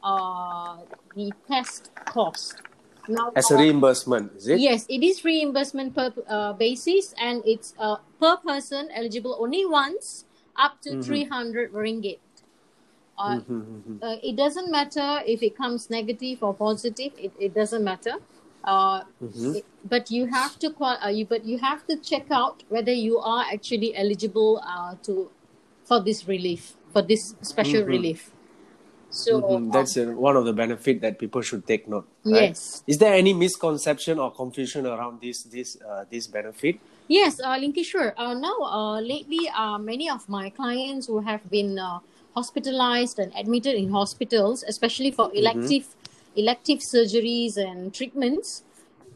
uh, 0.03 0.77
the 1.15 1.31
test 1.47 1.91
cost. 2.13 2.61
Now, 3.07 3.31
As 3.35 3.51
a 3.51 3.55
uh, 3.55 3.59
reimbursement, 3.59 4.31
is 4.37 4.47
it? 4.47 4.59
Yes, 4.59 4.85
it 4.89 5.03
is 5.03 5.23
reimbursement 5.23 5.95
per 5.95 6.13
uh, 6.27 6.53
basis 6.53 7.13
and 7.19 7.41
it's 7.45 7.73
uh, 7.79 7.97
per 8.19 8.37
person 8.37 8.89
eligible 8.93 9.37
only 9.39 9.65
once 9.65 10.26
up 10.57 10.81
to 10.81 10.91
Mhm. 10.95 11.03
300 11.03 11.71
ringgit. 11.73 12.19
Uh, 13.17 13.39
Mhm, 13.39 13.83
mhm. 13.87 13.97
uh, 14.01 14.17
it 14.23 14.35
doesn't 14.35 14.69
matter 14.71 15.21
if 15.25 15.41
it 15.41 15.55
comes 15.57 15.89
negative 15.89 16.43
or 16.43 16.53
positive, 16.53 17.13
it, 17.17 17.31
it 17.39 17.53
doesn't 17.53 17.83
matter. 17.83 18.15
Uh, 18.63 19.03
Mhm. 19.21 19.55
it- 19.55 19.65
but 19.83 20.11
you 20.11 20.25
have 20.27 20.59
to 20.59 20.73
uh, 20.83 21.07
you 21.07 21.25
but 21.25 21.45
you 21.45 21.57
have 21.57 21.85
to 21.87 21.95
check 21.97 22.29
out 22.31 22.63
whether 22.69 22.91
you 22.91 23.17
are 23.19 23.45
actually 23.51 23.95
eligible 23.95 24.61
uh, 24.63 24.95
to 25.03 25.31
for 25.85 25.99
this 26.01 26.27
relief 26.27 26.75
for 26.93 27.01
this 27.01 27.35
special 27.41 27.81
Mhm. 27.81 27.87
relief. 27.87 28.31
So 29.09 29.41
Mhm, 29.41 29.71
That's 29.71 29.97
uh, 29.97 30.05
one 30.13 30.35
of 30.35 30.45
the 30.45 30.53
benefit 30.53 31.01
that 31.01 31.17
people 31.17 31.41
should 31.41 31.65
take 31.65 31.87
note. 31.87 32.07
um, 32.25 32.33
Right? 32.33 32.49
yes, 32.49 32.83
Is 32.87 32.97
there 32.97 33.13
any 33.13 33.33
misconception 33.33 34.19
or 34.19 34.31
confusion 34.31 34.85
around 34.85 35.21
this 35.21 35.43
this 35.43 35.77
uh, 35.81 36.05
this 36.11 36.27
benefit? 36.27 36.79
Yes, 37.07 37.39
uh, 37.39 37.55
Linkeshwar. 37.57 38.13
Uh, 38.17 38.33
now, 38.33 38.55
uh, 38.61 38.99
lately, 38.99 39.49
uh, 39.55 39.77
many 39.77 40.09
of 40.09 40.27
my 40.27 40.49
clients 40.49 41.07
who 41.07 41.19
have 41.21 41.49
been 41.49 41.79
uh, 41.79 41.99
hospitalized 42.35 43.17
and 43.19 43.31
admitted 43.35 43.75
in 43.75 43.91
hospitals, 43.91 44.63
especially 44.67 45.11
for 45.11 45.31
elective 45.33 45.95
elective 46.35 46.79
surgeries 46.79 47.57
and 47.57 47.93
treatments, 47.93 48.63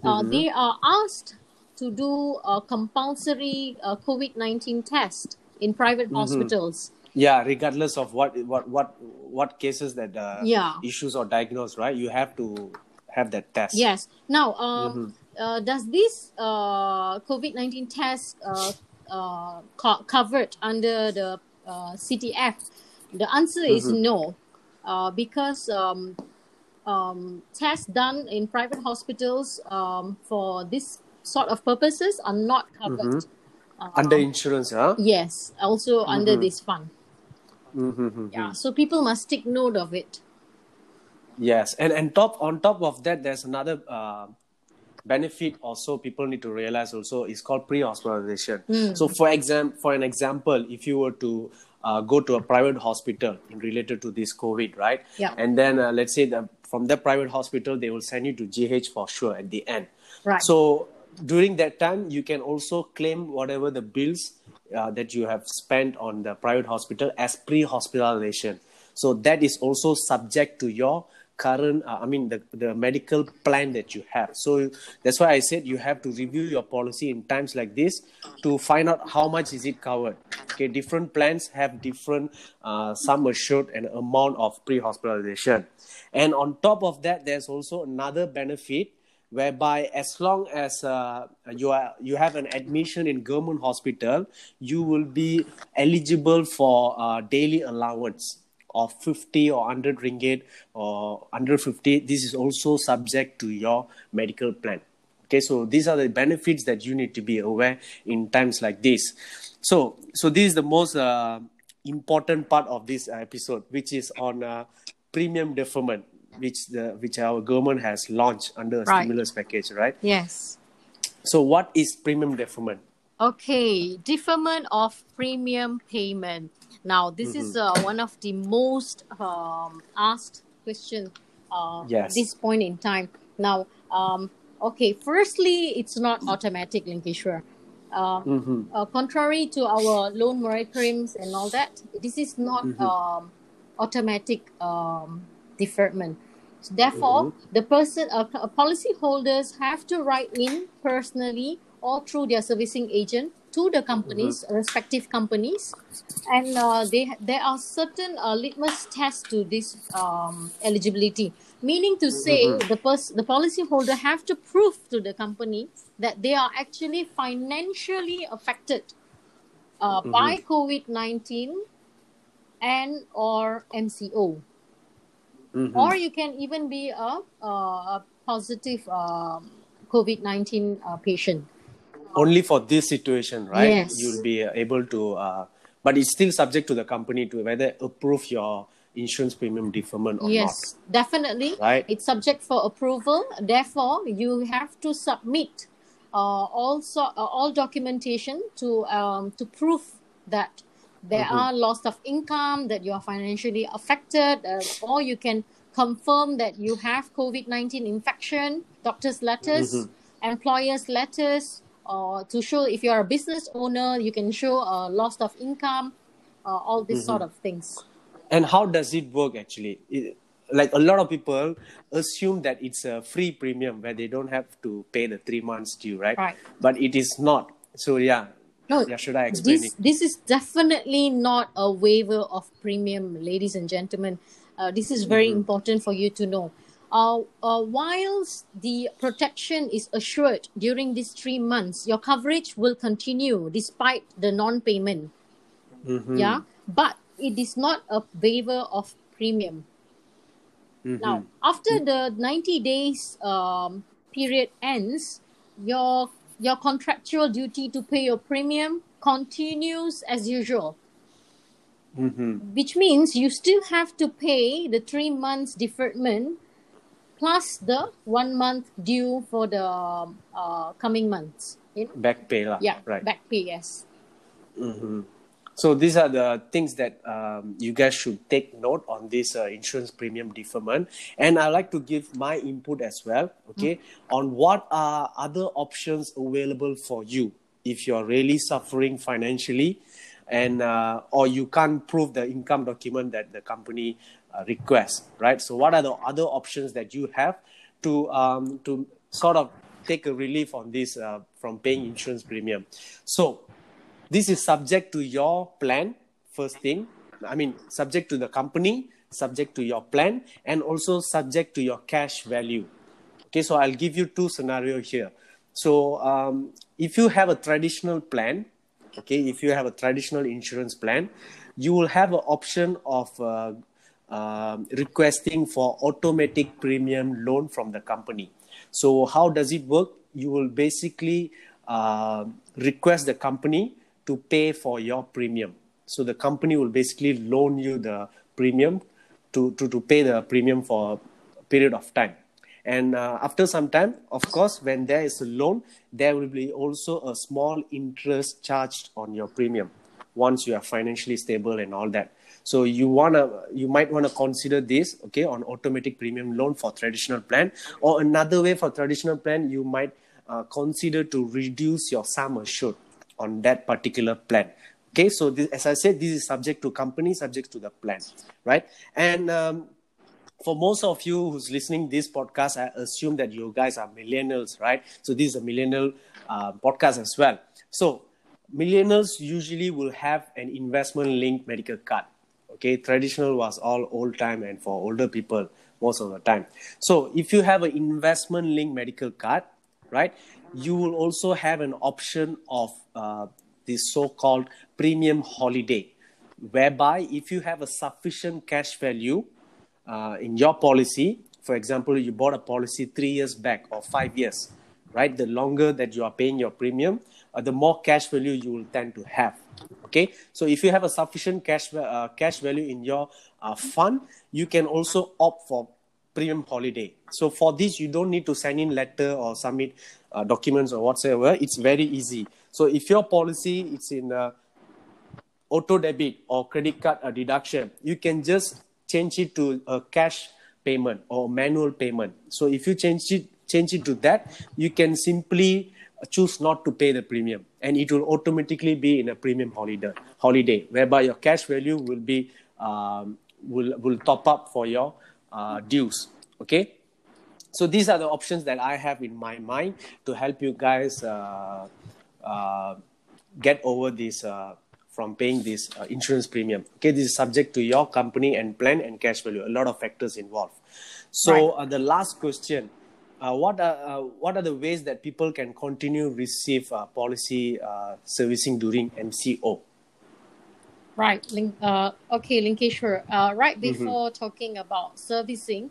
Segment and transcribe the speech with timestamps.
[0.03, 1.35] uh, they are asked
[1.77, 6.15] to do a compulsory uh, COVID nineteen test in private Mm-hmm.
[6.15, 6.91] hospitals.
[7.13, 10.73] Yeah, regardless of what what what what cases that uh, Yeah.
[10.81, 11.95] issues are diagnosed, right?
[11.95, 12.71] You have to
[13.09, 13.75] have that test.
[13.75, 14.07] Yes.
[14.29, 15.07] Now, Mm-hmm.
[15.41, 18.73] Uh, does this uh, COVID nineteen test uh,
[19.09, 22.55] uh, co- covered under the uh, CTF?
[23.13, 24.01] The answer is Mm-hmm.
[24.01, 24.35] no,
[24.85, 26.15] uh, because um,
[26.85, 33.25] um, tests done in private hospitals um, for this sort of purposes are not covered.
[33.79, 34.97] Uh, Under insurance, huh?
[34.97, 36.41] yes, also under Mm-hmm.
[36.41, 36.89] this fund.
[37.75, 38.27] Mm-hmm.
[38.31, 40.21] Yeah, so people must take note of it.
[41.37, 44.27] Yes, and and top on top of that, there's another uh,
[45.05, 48.95] benefit also people need to realize also is called pre-hospitalization.
[48.95, 51.51] So for exam for an example, if you were to
[51.83, 55.01] uh, go to a private hospital in related to this COVID, right?
[55.17, 55.33] Yeah.
[55.37, 58.45] And then uh, let's say that from the private hospital they will send you to
[58.45, 59.87] GH for sure at the end.
[60.23, 60.41] Right.
[60.41, 60.87] So
[61.25, 64.33] during that time, you can also claim whatever the bills
[64.75, 68.59] uh, that you have spent on the private hospital as pre-hospitalization.
[68.93, 71.05] So that is also subject to your
[71.41, 74.29] current, uh, I mean, the, the medical plan that you have.
[74.33, 74.69] So
[75.03, 78.01] that's why I said you have to review your policy in times like this
[78.43, 80.17] to find out how much is it covered.
[80.53, 82.31] Okay, different plans have different
[82.63, 85.65] uh, sum assured and amount of pre-hospitalization.
[86.13, 88.93] And on top of that, there's also another benefit
[89.31, 94.25] whereby as long as uh, you are you have an admission in government hospital
[94.59, 95.45] you will be
[95.77, 98.40] eligible for uh, daily allowance
[98.73, 104.79] of 50 or 100 ringgit or 150 this is also subject to your medical plan
[105.25, 108.81] okay so these are the benefits that you need to be aware in times like
[108.81, 109.13] this
[109.61, 111.39] so so this is the most uh,
[111.85, 114.63] important part of this episode which is on uh,
[115.11, 116.05] premium deferment
[116.37, 119.01] which the which our government has launched under a Right.
[119.03, 120.57] stimulus package right Yes.
[121.23, 122.79] so what is premium deferment
[123.21, 126.49] Okay, deferment of premium payment.
[126.83, 131.11] Now, this is uh, one of the most um, asked questions
[131.51, 132.09] uh, Yes.
[132.09, 133.09] at this point in time.
[133.37, 137.43] Now, um, okay, firstly, it's not automatic, Linkeshwar.
[137.93, 138.63] Uh, mm-hmm.
[138.73, 143.29] uh, contrary to our loan moratoriums and all that, this is not um,
[143.77, 145.21] automatic um,
[145.59, 146.17] deferment.
[146.71, 148.25] Therefore, the person, uh,
[148.57, 155.09] policyholders have to write in personally or through their servicing agent to the companies, respective
[155.09, 155.73] companies,
[156.31, 161.33] and uh, they there are certain uh, litmus tests to this um, eligibility.
[161.61, 165.67] Meaning to say, the pers- the policyholder have to prove to the company
[165.99, 168.93] that they are actually financially affected
[169.81, 171.53] uh, by COVID nineteen
[172.61, 174.41] and or MCO
[175.53, 175.75] Mhm.
[175.75, 179.51] or you can even be a, a, positive um,
[179.91, 181.43] COVID 19 uh, patient.
[182.15, 183.93] Only for this situation right Yes.
[183.97, 185.45] you'll be able to uh,
[185.83, 190.29] but it's still subject to the company to whether approve your insurance premium deferment or
[190.29, 191.55] yes, definitely.
[191.59, 191.85] Right.
[191.87, 193.23] It's subject for approval.
[193.39, 195.67] Therefore, you have to submit
[196.13, 199.81] uh, also uh, all documentation to um, to prove
[200.27, 200.63] that
[201.01, 201.37] there Mm-hmm.
[201.37, 206.59] are loss of income, that you are financially affected, uh, or you can confirm that
[206.59, 208.65] you have COVID nineteen infection.
[208.83, 210.29] Doctor's letters, Mm-hmm.
[210.31, 214.89] employers' letters, or to show if you are a business owner, you can show a
[214.89, 215.93] loss of income.
[216.43, 217.05] Uh, all these Mm-hmm.
[217.05, 217.83] sort of things.
[218.31, 220.17] and how does it work actually it,
[220.51, 221.55] like a lot of people
[221.91, 225.75] assume that it's a free premium where they don't have to pay the three months
[225.75, 226.37] due right Right.
[226.59, 228.27] but it is not so yeah
[228.69, 233.21] No, yeah should i explain this it this is definitely not a waiver of premium,
[233.23, 234.19] ladies and gentlemen.
[234.57, 235.31] Uh, this is very Mm-hmm.
[235.31, 236.51] important for you to know.
[236.91, 243.49] Uh, uh, whilst the protection is assured during these three months, your coverage will continue
[243.49, 245.09] despite the non-payment.
[245.85, 246.19] Mhm.
[246.19, 249.63] Yeah, but it is not a waiver of premium.
[250.83, 250.99] Mhm.
[250.99, 255.21] Now, after the 90 days um, period ends,
[255.63, 260.75] your your contractual duty to pay your premium continues as usual,
[261.97, 262.53] Mhm.
[262.55, 266.39] which means you still have to pay the three months deferment
[267.21, 271.61] plus the one month due for the um, uh, coming months.
[271.77, 271.93] You know?
[271.95, 272.57] back pay lah.
[272.59, 273.85] Yeah, right back pay, yes.
[274.57, 275.05] Mhm.
[275.53, 279.45] So these are the things that um, you guys should take note on this uh,
[279.45, 280.89] insurance premium deferment,
[281.21, 283.29] and I like to give my input as well.
[283.53, 283.77] Okay,
[284.09, 289.77] on what are other options available for you if you're really suffering financially,
[290.25, 293.99] and uh, or you can't prove the income document that the company
[294.33, 295.03] uh, requests.
[295.19, 295.41] Right.
[295.41, 297.37] So what are the other options that you have
[297.83, 299.49] to um, to sort of
[299.85, 302.65] take a relief on this uh, from paying insurance premium.
[303.05, 303.41] So
[304.09, 305.95] this is subject to your plan,
[306.31, 306.87] first thing.
[307.27, 311.79] I mean, subject to the company, subject to your plan, and also subject to your
[311.79, 312.65] cash value.
[313.27, 315.11] Okay, so I'll give you two scenarios here.
[315.53, 318.45] So um, if you have a traditional plan,
[318.97, 321.09] okay, if you have a traditional insurance plan,
[321.57, 323.53] you will have an option of uh,
[324.11, 328.29] uh, requesting for automatic premium loan from the company.
[328.69, 329.89] So how does it work?
[330.13, 331.31] You will basically
[331.67, 332.25] uh,
[332.57, 333.73] request the company
[334.05, 335.55] to pay for your premium.
[335.85, 338.81] So the company will basically loan you the premium
[339.31, 340.99] to, to, to pay the premium for
[341.39, 342.15] a period of time.
[342.65, 346.51] And uh, after some time, of course, when there is a loan, there will be
[346.51, 349.71] also a small interest charged on your premium
[350.13, 352.11] once you are financially stable and all that.
[352.43, 357.21] So you wanna, you might wanna consider this, okay, on automatic premium loan for traditional
[357.21, 359.93] plan, or another way for traditional plan, you might
[360.27, 362.75] uh, consider to reduce your sum assured
[363.19, 364.49] on that particular plan.
[364.93, 368.01] Okay, so this, as I said, this is subject to company, subject to the plan,
[368.43, 368.65] right?
[368.95, 369.67] And um,
[370.43, 374.59] for most of you who's listening this podcast, I assume that you guys are millennials,
[374.59, 374.83] right?
[375.01, 375.93] So this is a millennial
[376.27, 377.39] uh, podcast as well.
[377.69, 378.03] So
[378.53, 382.05] millennials usually will have an investment linked medical card.
[382.61, 385.49] Okay, traditional was all old time and for older people
[385.81, 386.45] most of the time.
[386.79, 389.45] So if you have an investment linked medical card,
[389.89, 390.13] right,
[390.53, 393.25] you will also have an option of uh,
[393.65, 395.91] this so-called premium holiday,
[396.51, 399.25] whereby if you have a sufficient cash value
[399.87, 404.15] uh, in your policy, for example, you bought a policy three years back or five
[404.15, 404.51] years,
[404.93, 405.17] right?
[405.17, 406.99] The longer that you are paying your premium,
[407.33, 409.39] uh, the more cash value you will tend to have.
[409.85, 413.09] Okay, so if you have a sufficient cash uh, cash value in your
[413.41, 415.67] uh, fund, you can also opt for
[416.13, 416.93] premium holiday.
[417.11, 419.75] So for this, you don't need to send in letter or submit
[420.11, 421.37] uh, documents or whatsoever.
[421.39, 422.27] It's very easy.
[422.51, 424.31] So if your policy it's in uh,
[425.49, 430.29] auto debit or credit card uh, deduction, you can just change it to a cash
[430.63, 432.13] payment or manual payment.
[432.29, 435.73] So if you change it change it to that, you can simply
[436.09, 439.91] choose not to pay the premium and it will automatically be in a premium holiday
[440.17, 444.93] holiday whereby your cash value will be um, will will top up for your
[445.31, 446.07] uh, dues
[446.39, 446.73] okay?
[447.53, 451.03] So these are the options that i have in my mind to help you guys
[451.03, 451.67] uh,
[452.23, 452.75] uh,
[453.39, 454.55] get over this uh,
[454.89, 456.91] from paying this uh, insurance premium okay?
[456.91, 460.17] This is subject to your company and plan and cash value a lot of factors
[460.17, 460.55] involved.
[461.11, 461.63] So right.
[461.63, 462.69] Uh, the last question
[463.21, 467.61] uh, what are uh, what are the ways that people can continue receive uh, policy
[467.61, 469.59] uh, servicing during MCO?
[470.95, 471.23] Right.
[471.31, 473.03] Link, uh, okay, Linkeshwar.
[473.09, 473.85] Uh, right mm-hmm.
[473.85, 474.25] before mm-hmm.
[474.25, 475.69] talking about servicing,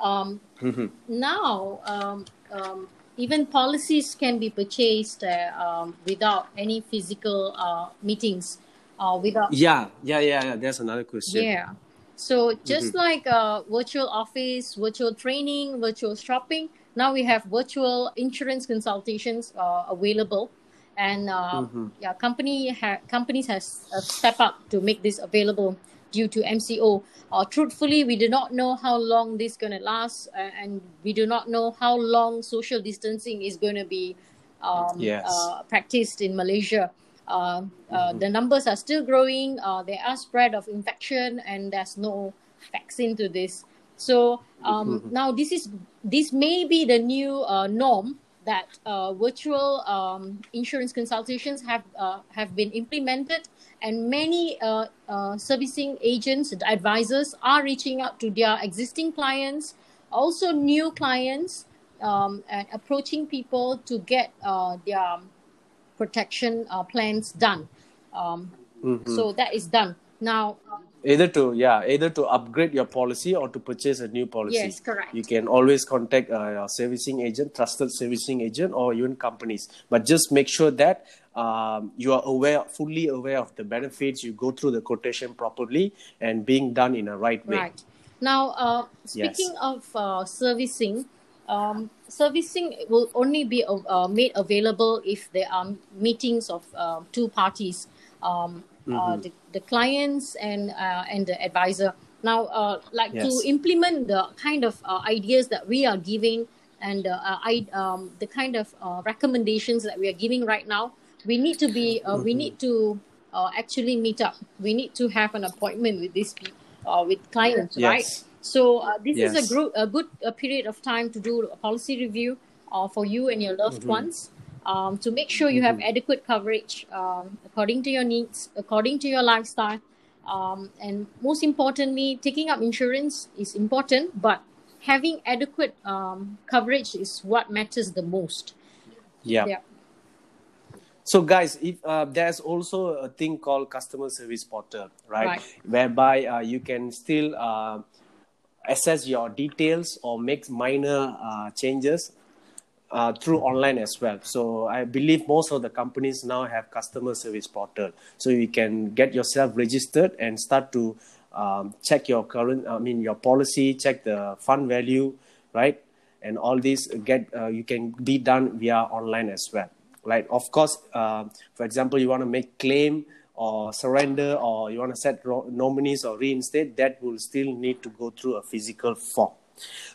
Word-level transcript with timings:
um, 0.00 0.40
mm-hmm. 0.60 0.86
now 1.08 1.80
um, 1.86 2.24
um, 2.50 2.88
even 3.16 3.46
policies 3.46 4.14
can 4.14 4.38
be 4.38 4.50
purchased 4.50 5.22
um, 5.22 5.96
without 6.04 6.48
any 6.58 6.80
physical 6.80 7.54
meetings. 8.02 8.58
without 9.22 9.52
yeah, 9.52 9.86
yeah, 10.02 10.18
yeah, 10.18 10.44
yeah. 10.44 10.56
That's 10.56 10.80
another 10.80 11.04
question. 11.04 11.44
Yeah. 11.44 11.70
So 12.16 12.58
just 12.64 12.92
mm-hmm. 12.92 12.98
like 12.98 13.66
virtual 13.70 14.08
office, 14.08 14.74
virtual 14.74 15.14
training, 15.14 15.80
virtual 15.80 16.16
shopping, 16.16 16.68
now 16.96 17.12
we 17.12 17.22
have 17.22 17.44
virtual 17.44 18.12
insurance 18.16 18.66
consultations 18.66 19.52
uh, 19.56 19.84
available 19.88 20.50
and 20.98 21.30
uh, 21.30 21.62
mm-hmm. 21.62 21.86
yeah 22.00 22.12
company 22.12 22.70
ha- 22.70 22.98
companies 23.08 23.46
has 23.46 23.88
uh, 23.94 24.00
stepped 24.00 24.40
up 24.40 24.68
to 24.68 24.80
make 24.80 25.02
this 25.02 25.18
available 25.18 25.76
due 26.10 26.26
to 26.26 26.42
mco 26.42 27.02
uh, 27.30 27.44
truthfully 27.44 28.04
we 28.04 28.16
do 28.16 28.28
not 28.28 28.52
know 28.52 28.74
how 28.74 28.96
long 28.96 29.38
this 29.38 29.52
is 29.52 29.58
going 29.58 29.72
to 29.72 29.78
last 29.78 30.28
uh, 30.36 30.50
and 30.60 30.80
we 31.04 31.12
do 31.12 31.26
not 31.26 31.48
know 31.48 31.70
how 31.78 31.96
long 31.96 32.42
social 32.42 32.82
distancing 32.82 33.42
is 33.42 33.56
going 33.56 33.76
to 33.76 33.84
be 33.84 34.16
um, 34.60 34.90
yes. 34.96 35.24
uh, 35.30 35.62
practiced 35.68 36.20
in 36.20 36.34
malaysia 36.34 36.90
uh, 37.28 37.60
mm-hmm. 37.60 38.18
the 38.18 38.28
numbers 38.28 38.66
are 38.66 38.76
still 38.76 39.04
growing 39.04 39.56
there 39.86 40.02
are 40.04 40.16
spread 40.16 40.54
of 40.54 40.66
infection 40.66 41.38
and 41.46 41.72
there's 41.72 41.96
no 41.96 42.34
vaccine 42.72 43.14
to 43.14 43.28
this 43.28 43.64
so 43.98 44.40
um, 44.64 45.00
mm-hmm. 45.00 45.12
now 45.12 45.32
this 45.32 45.52
is 45.52 45.68
this 46.02 46.32
may 46.32 46.64
be 46.64 46.84
the 46.84 46.98
new 46.98 47.42
uh, 47.44 47.66
norm 47.66 48.18
that 48.46 48.78
uh, 48.86 49.12
virtual 49.12 49.82
um, 49.84 50.40
insurance 50.54 50.92
consultations 50.92 51.60
have 51.62 51.82
uh, 51.98 52.20
have 52.32 52.56
been 52.56 52.70
implemented, 52.70 53.48
and 53.82 54.08
many 54.08 54.58
uh, 54.62 54.86
uh, 55.08 55.36
servicing 55.36 55.98
agents 56.00 56.52
and 56.52 56.62
advisors 56.62 57.34
are 57.42 57.62
reaching 57.62 58.00
out 58.00 58.18
to 58.20 58.30
their 58.30 58.56
existing 58.62 59.12
clients, 59.12 59.74
also 60.10 60.52
new 60.52 60.90
clients, 60.92 61.66
um, 62.00 62.42
and 62.48 62.66
approaching 62.72 63.26
people 63.26 63.76
to 63.84 63.98
get 63.98 64.32
uh, 64.42 64.78
their 64.86 65.18
protection 65.98 66.64
plans 66.88 67.32
done. 67.32 67.68
Um, 68.14 68.52
mm-hmm. 68.82 69.14
So 69.14 69.32
that 69.32 69.52
is 69.52 69.66
done 69.66 69.96
now 70.20 70.56
either 71.04 71.28
to 71.28 71.52
yeah 71.52 71.82
either 71.86 72.10
to 72.10 72.24
upgrade 72.24 72.74
your 72.74 72.84
policy 72.84 73.34
or 73.34 73.48
to 73.48 73.58
purchase 73.58 74.00
a 74.00 74.08
new 74.08 74.26
policy. 74.26 74.56
Yes 74.56 74.80
correct. 74.80 75.14
You 75.14 75.22
can 75.22 75.48
always 75.48 75.84
contact 75.84 76.30
a 76.30 76.52
your 76.58 76.68
servicing 76.68 77.20
agent 77.20 77.54
trusted 77.54 77.92
servicing 77.92 78.40
agent 78.40 78.74
or 78.74 78.94
even 78.94 79.16
companies. 79.16 79.68
But 79.88 80.04
just 80.04 80.32
make 80.32 80.48
sure 80.48 80.70
that 80.72 81.06
um, 81.34 81.92
you 81.96 82.12
are 82.12 82.22
aware 82.24 82.64
fully 82.64 83.08
aware 83.08 83.38
of 83.38 83.54
the 83.56 83.64
benefits 83.64 84.24
you 84.24 84.32
go 84.32 84.50
through 84.50 84.72
the 84.72 84.80
quotation 84.80 85.34
properly 85.34 85.92
and 86.20 86.44
being 86.44 86.72
done 86.72 86.94
in 86.94 87.08
a 87.08 87.16
right 87.16 87.44
way. 87.46 87.56
Right. 87.56 87.82
Now 88.20 88.50
uh, 88.50 88.86
speaking 89.04 89.52
yes. 89.54 89.58
of 89.60 89.86
uh, 89.94 90.24
servicing 90.24 91.06
um, 91.48 91.90
servicing 92.08 92.76
will 92.88 93.10
only 93.14 93.44
be 93.44 93.64
uh, 93.64 94.06
made 94.08 94.32
available 94.34 95.02
if 95.04 95.32
there 95.32 95.48
are 95.50 95.74
meetings 95.96 96.50
of 96.50 96.64
uh, 96.74 97.00
two 97.12 97.28
parties. 97.28 97.88
Um, 98.22 98.64
uh, 98.68 98.77
mm-hmm. 98.88 99.20
the, 99.22 99.32
the 99.52 99.60
clients 99.60 100.34
and 100.36 100.70
uh, 100.70 101.04
and 101.10 101.26
the 101.26 101.40
advisor. 101.42 101.94
Now, 102.22 102.46
uh, 102.46 102.80
like 102.92 103.14
yes. 103.14 103.28
to 103.28 103.48
implement 103.48 104.08
the 104.08 104.28
kind 104.36 104.64
of 104.64 104.82
ideas 104.84 105.48
that 105.48 105.68
we 105.68 105.86
are 105.86 105.96
giving 105.96 106.48
and 106.80 107.06
I, 107.10 107.66
um, 107.72 108.10
the 108.18 108.26
kind 108.26 108.56
of 108.56 108.74
recommendations 109.04 109.82
that 109.84 109.98
we 109.98 110.08
are 110.08 110.18
giving 110.24 110.44
right 110.44 110.66
now, 110.66 110.92
we 111.26 111.38
need 111.38 111.58
to 111.58 111.68
be 111.68 112.00
mm-hmm. 112.04 112.22
we 112.22 112.34
need 112.34 112.58
to 112.60 112.98
actually 113.56 113.96
meet 113.96 114.20
up. 114.20 114.36
We 114.58 114.74
need 114.74 114.94
to 114.96 115.08
have 115.08 115.34
an 115.34 115.44
appointment 115.44 116.00
with 116.00 116.12
these 116.12 116.34
people, 116.34 117.06
with 117.06 117.30
clients, 117.30 117.76
yes. 117.76 117.88
right? 117.88 118.24
So 118.40 118.78
uh, 118.78 118.98
this 118.98 119.16
yes. 119.16 119.36
is 119.36 119.50
a, 119.50 119.54
group, 119.54 119.72
a 119.76 119.86
good 119.86 120.06
a 120.24 120.32
period 120.32 120.66
of 120.66 120.80
time 120.82 121.10
to 121.10 121.20
do 121.20 121.42
a 121.42 121.56
policy 121.56 121.98
review 121.98 122.38
uh, 122.72 122.88
for 122.88 123.04
you 123.04 123.28
and 123.28 123.42
your 123.42 123.56
loved 123.56 123.84
ones 123.84 124.30
um, 124.68 124.98
to 124.98 125.10
make 125.10 125.30
sure 125.30 125.48
you 125.48 125.62
have 125.62 125.80
adequate 125.80 126.26
coverage 126.26 126.86
um, 126.92 127.38
according 127.44 127.82
to 127.84 127.90
your 127.90 128.04
needs, 128.04 128.50
according 128.54 128.98
to 129.00 129.08
your 129.08 129.22
lifestyle. 129.22 129.80
Um, 130.26 130.70
and 130.80 131.06
most 131.22 131.42
importantly, 131.42 132.18
taking 132.20 132.50
up 132.50 132.60
insurance 132.60 133.28
is 133.38 133.54
important, 133.54 134.20
but 134.20 134.42
having 134.80 135.22
adequate 135.24 135.74
um, 135.86 136.36
coverage 136.46 136.94
is 136.94 137.20
what 137.24 137.50
matters 137.50 137.92
the 137.92 138.02
most. 138.02 138.54
Yeah. 139.22 139.46
Yeah. 139.46 139.60
So, 141.04 141.22
guys, 141.22 141.56
if 141.62 141.82
uh, 141.82 142.04
there's 142.04 142.38
also 142.38 142.88
a 142.88 143.08
thing 143.08 143.38
called 143.38 143.70
customer 143.70 144.10
service 144.10 144.44
portal, 144.44 144.90
right? 145.08 145.26
Right. 145.26 145.42
Whereby 145.64 146.26
uh, 146.26 146.40
you 146.40 146.60
can 146.60 146.92
still 146.92 147.34
uh, 147.34 147.80
access 148.68 149.06
your 149.06 149.30
details 149.30 149.98
or 150.02 150.20
make 150.20 150.50
minor 150.50 151.16
uh, 151.18 151.50
changes 151.52 152.12
uh, 152.90 153.12
through 153.12 153.40
online 153.40 153.78
as 153.78 154.00
well. 154.00 154.18
So, 154.22 154.66
I 154.66 154.84
believe 154.84 155.26
most 155.28 155.52
of 155.52 155.62
the 155.62 155.70
companies 155.70 156.24
now 156.24 156.44
have 156.44 156.70
customer 156.70 157.14
service 157.14 157.46
portal, 157.46 157.92
so 158.16 158.30
you 158.30 158.48
can 158.48 158.94
get 158.94 159.14
yourself 159.14 159.52
registered 159.54 160.12
and 160.18 160.38
start 160.38 160.72
to 160.72 160.96
um, 161.32 161.74
check 161.82 162.08
your 162.08 162.24
current, 162.24 162.66
I 162.66 162.78
mean, 162.78 163.00
your 163.00 163.14
policy, 163.14 163.74
check 163.74 164.04
the 164.04 164.36
fund 164.40 164.68
value, 164.68 165.14
right? 165.52 165.80
And 166.22 166.36
all 166.36 166.58
this 166.58 166.88
get 167.04 167.28
uh, 167.34 167.46
you 167.46 167.62
can 167.62 167.90
be 167.92 168.18
done 168.18 168.58
via 168.58 168.78
online 168.90 169.28
as 169.28 169.48
well 169.52 169.70
right 170.04 170.26
of 170.30 170.50
course 170.50 170.78
uh, 170.94 171.24
for 171.54 171.64
example 171.64 171.98
you 171.98 172.08
want 172.08 172.22
to 172.22 172.26
make 172.26 172.58
claim 172.58 173.04
or 173.34 173.72
surrender 173.72 174.34
or 174.34 174.70
you 174.70 174.78
want 174.78 174.92
to 174.94 175.00
set 175.00 175.24
ro- 175.24 175.46
nominees 175.50 176.04
or 176.04 176.16
reinstate 176.18 176.76
that 176.76 177.00
will 177.02 177.18
still 177.18 177.52
need 177.54 177.82
to 177.82 177.90
go 177.90 178.10
through 178.10 178.34
a 178.34 178.42
physical 178.42 178.94
form 178.94 179.32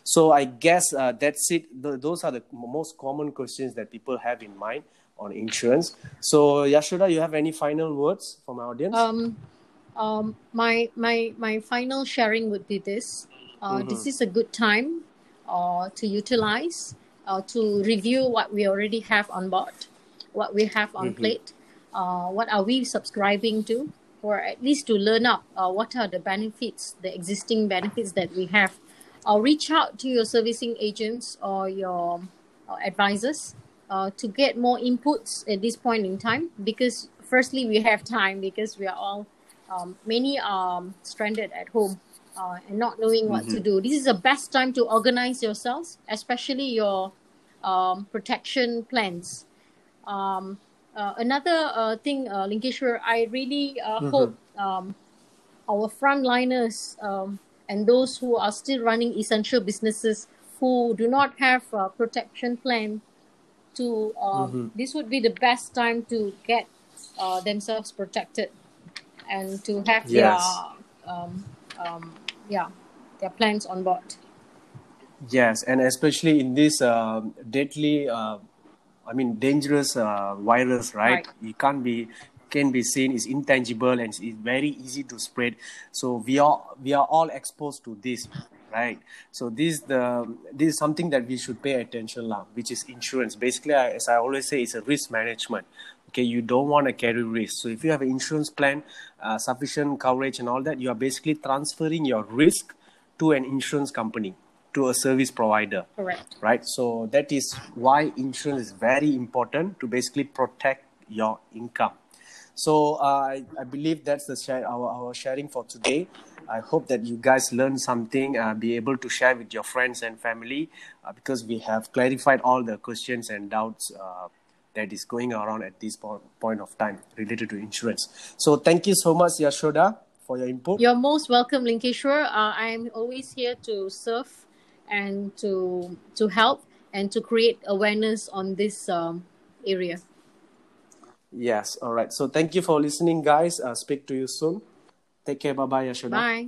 so 0.04 0.32
i 0.32 0.44
guess 0.46 0.94
uh, 0.94 1.12
that's 1.12 1.50
it. 1.52 1.66
Th- 1.82 2.00
those 2.00 2.24
are 2.24 2.32
the 2.32 2.44
most 2.52 2.98
common 2.98 3.32
questions 3.32 3.74
that 3.76 3.92
people 3.92 4.18
have 4.18 4.44
in 4.44 4.58
mind 4.58 4.84
on 5.18 5.32
insurance. 5.32 5.96
So 6.20 6.64
yashoda 6.64 7.12
you 7.12 7.20
have 7.20 7.34
any 7.34 7.52
final 7.52 7.94
words 7.96 8.38
for 8.46 8.56
my 8.56 8.64
audience? 8.64 8.96
Um, 8.96 9.38
um, 9.96 10.36
my 10.54 10.90
my 10.96 11.34
my 11.38 11.60
final 11.60 12.04
sharing 12.06 12.50
would 12.50 12.68
be 12.68 12.80
this: 12.80 13.28
uh, 13.62 13.84
this 13.84 14.08
is 14.08 14.22
a 14.22 14.26
good 14.26 14.52
time 14.52 15.02
uh, 15.48 15.90
to 15.96 16.08
utilize 16.08 16.96
uh, 17.28 17.42
to 17.48 17.84
review 17.84 18.26
what 18.26 18.54
we 18.54 18.68
already 18.68 19.00
have 19.02 19.30
on 19.30 19.50
board, 19.50 19.88
what 20.34 20.54
we 20.54 20.66
have 20.66 20.96
on 20.96 21.14
plate, 21.14 21.54
uh, 21.94 22.28
what 22.28 22.52
are 22.52 22.64
we 22.64 22.84
subscribing 22.84 23.64
to, 23.64 23.92
or 24.22 24.42
at 24.42 24.62
least 24.64 24.88
to 24.88 24.94
learn 24.94 25.26
up 25.26 25.44
uh, 25.56 25.70
what 25.70 25.96
are 25.96 26.08
the 26.08 26.20
benefits, 26.20 26.96
the 27.02 27.14
existing 27.14 27.68
benefits 27.68 28.14
that 28.14 28.34
we 28.36 28.48
have. 28.48 28.78
Uh, 29.28 29.40
reach 29.40 29.72
out 29.72 29.98
to 30.00 30.08
your 30.08 30.26
servicing 30.26 30.76
agents 30.80 31.38
or 31.42 31.70
your 31.70 32.22
uh, 32.68 32.76
advisors 32.86 33.56
uh, 33.90 34.10
to 34.18 34.28
get 34.28 34.58
more 34.58 34.78
inputs 34.78 35.44
at 35.52 35.62
this 35.62 35.76
point 35.76 36.06
in 36.06 36.18
time 36.18 36.50
because 36.64 37.10
firstly 37.22 37.66
we 37.66 37.82
have 37.82 38.04
time 38.04 38.42
because 38.42 38.78
we 38.78 38.86
are 38.88 38.96
all 38.96 39.26
um, 39.70 39.98
many 40.06 40.40
are 40.40 40.78
um, 40.78 40.94
stranded 41.04 41.52
at 41.54 41.70
home 41.70 42.00
uh, 42.38 42.58
and 42.68 42.78
not 42.78 43.00
knowing 43.00 43.30
what 43.30 43.48
to 43.50 43.60
do. 43.60 43.80
This 43.80 43.94
is 43.94 44.06
the 44.06 44.14
best 44.14 44.52
time 44.52 44.74
to 44.74 44.84
organize 44.84 45.42
yourselves 45.42 45.98
especially 46.10 46.66
your 46.66 47.12
um, 47.64 48.06
protection 48.12 48.84
plans. 48.84 49.46
Um, 50.06 50.60
uh, 50.96 51.14
another 51.18 51.72
uh, 51.74 51.98
thing 51.98 52.28
uh, 52.28 52.46
linkeshwar 52.46 53.00
i 53.06 53.28
really 53.32 53.80
uh, 53.82 54.00
hope 54.12 54.36
um, 54.58 54.94
our 55.68 55.88
frontliners 55.90 57.02
um, 57.02 57.40
and 57.74 57.88
those 57.88 58.18
who 58.20 58.36
are 58.38 58.52
still 58.52 58.84
running 58.84 59.14
essential 59.24 59.62
businesses 59.72 60.28
who 60.60 60.96
do 60.98 61.08
not 61.08 61.40
have 61.40 61.64
a 61.74 61.90
protection 61.90 62.58
plan 62.58 63.02
to 63.76 64.14
um, 64.22 64.58
this 64.76 64.94
would 64.94 65.10
be 65.10 65.20
the 65.20 65.36
best 65.48 65.74
time 65.76 66.04
to 66.06 66.34
get 66.48 66.68
uh, 67.20 67.40
themselves 67.42 67.92
protected 67.92 68.50
and 69.30 69.64
to 69.66 69.82
have 69.84 70.10
Yes. 70.10 70.62
their 71.06 71.14
um, 71.14 71.46
um, 71.80 72.14
yeah 72.50 72.70
their 73.20 73.30
plans 73.32 73.66
on 73.66 73.84
board 73.84 74.16
Yes, 75.30 75.64
and 75.64 75.82
especially 75.82 76.40
in 76.40 76.54
this 76.54 76.82
um 76.82 77.34
deadly, 77.50 78.10
uh, 78.10 78.40
I 79.08 79.14
mean, 79.14 79.36
dangerous 79.40 79.96
uh, 79.96 80.36
virus, 80.36 80.94
right? 80.96 81.26
Right. 81.26 81.28
It 81.42 81.58
can't 81.58 81.84
be 81.84 82.10
can 82.54 82.72
be 82.72 82.84
seen. 82.84 83.12
is 83.12 83.26
intangible 83.26 84.00
and 84.04 84.10
it's 84.10 84.20
very 84.54 84.70
easy 84.70 85.04
to 85.12 85.20
spread. 85.20 85.56
So 85.92 86.24
we 86.26 86.40
are 86.40 86.62
we 86.82 86.94
are 86.94 87.06
all 87.06 87.30
exposed 87.40 87.84
to 87.86 87.98
this, 88.02 88.28
right? 88.72 89.00
So 89.32 89.50
this 89.50 89.82
the 89.82 90.04
this 90.54 90.70
is 90.74 90.78
something 90.78 91.10
that 91.16 91.28
we 91.28 91.38
should 91.38 91.62
pay 91.62 91.74
attention 91.82 92.30
now, 92.30 92.46
which 92.54 92.72
is 92.72 92.86
insurance. 92.96 93.36
Basically, 93.48 93.74
as 93.74 94.08
I 94.08 94.18
always 94.18 94.48
say, 94.48 94.62
it's 94.62 94.76
a 94.76 94.82
risk 94.82 95.12
management. 95.12 95.68
Okay, 96.10 96.28
you 96.36 96.42
don't 96.54 96.68
want 96.68 96.88
to 96.88 96.94
carry 96.94 97.24
risk. 97.24 97.56
So 97.64 97.70
if 97.70 97.84
you 97.84 97.92
have 97.92 98.04
an 98.04 98.10
insurance 98.10 98.50
plan, 98.62 98.84
uh, 99.20 99.38
sufficient 99.40 100.00
coverage 100.00 100.40
and 100.40 100.48
all 100.48 100.62
that, 100.64 100.80
you 100.80 100.90
are 100.90 101.00
basically 101.08 101.36
transferring 101.36 102.06
your 102.06 102.24
risk 102.24 102.76
to 103.18 103.32
an 103.32 103.46
insurance 103.46 103.90
company, 103.90 104.36
to 104.74 104.90
a 104.90 104.94
service 104.94 105.32
provider 105.40 105.86
correct 105.96 106.36
right 106.42 106.66
so 106.76 106.86
that 107.16 107.32
is 107.40 107.54
why 107.86 108.12
insurance 108.18 108.62
is 108.68 108.72
very 108.72 109.16
important 109.16 109.80
to 109.80 109.88
basically 109.96 110.24
protect 110.40 110.86
your 111.20 111.34
income 111.54 111.94
so 112.56 112.96
uh, 112.96 113.04
I, 113.04 113.44
I 113.60 113.64
believe 113.64 114.06
that's 114.06 114.26
the 114.26 114.36
share, 114.36 114.68
our, 114.68 114.90
our 114.90 115.14
sharing 115.14 115.48
for 115.48 115.64
today. 115.64 116.08
I 116.50 116.60
hope 116.60 116.88
that 116.88 117.06
you 117.06 117.18
guys 117.18 117.52
learn 117.52 117.78
something 117.78 118.38
uh, 118.38 118.54
be 118.54 118.76
able 118.76 118.98
to 118.98 119.10
share 119.10 119.36
with 119.36 119.54
your 119.54 119.64
friends 119.64 120.04
and 120.04 120.20
family 120.20 120.70
uh, 121.04 121.14
because 121.14 121.44
we 121.44 121.60
have 121.60 121.92
clarified 121.92 122.42
all 122.42 122.64
the 122.64 122.78
questions 122.78 123.30
and 123.30 123.50
doubts 123.50 123.92
uh, 124.00 124.28
that 124.76 124.92
is 124.92 125.06
going 125.06 125.34
around 125.34 125.64
at 125.64 125.80
this 125.80 125.96
po- 125.96 126.22
point 126.40 126.60
of 126.60 126.78
time 126.78 127.00
related 127.16 127.50
to 127.50 127.58
insurance. 127.58 128.36
So 128.38 128.58
thank 128.58 128.88
you 128.88 128.94
so 128.96 129.14
much 129.14 129.34
yashoda 129.40 129.98
for 130.28 130.38
your 130.38 130.48
input. 130.48 130.80
You're 130.80 130.96
most 130.96 131.30
welcome 131.30 131.64
linkeshwar. 131.64 132.26
Uh, 132.26 132.54
i'm 132.56 132.90
always 132.94 133.34
here 133.34 133.56
to 133.64 133.90
serve 133.90 134.46
and 134.90 135.36
to 135.38 135.98
to 136.16 136.28
help 136.28 136.64
and 136.94 137.12
to 137.12 137.22
create 137.22 137.60
awareness 137.66 138.30
on 138.30 138.56
this 138.56 138.90
um, 138.90 139.26
area 139.66 139.98
yes 141.36 141.76
all 141.82 141.94
right. 141.94 142.12
So 142.14 142.28
thank 142.28 142.56
you 142.56 142.62
for 142.62 142.80
listening 142.80 143.22
guys. 143.22 143.60
Uh, 143.60 143.76
speak 143.76 144.08
to 144.08 144.16
you 144.16 144.28
soon. 144.28 144.62
Take 145.26 145.40
care. 145.40 145.54
Bye 145.54 145.66
bye 145.66 145.86
yashoda 145.86 146.26
bye 146.26 146.48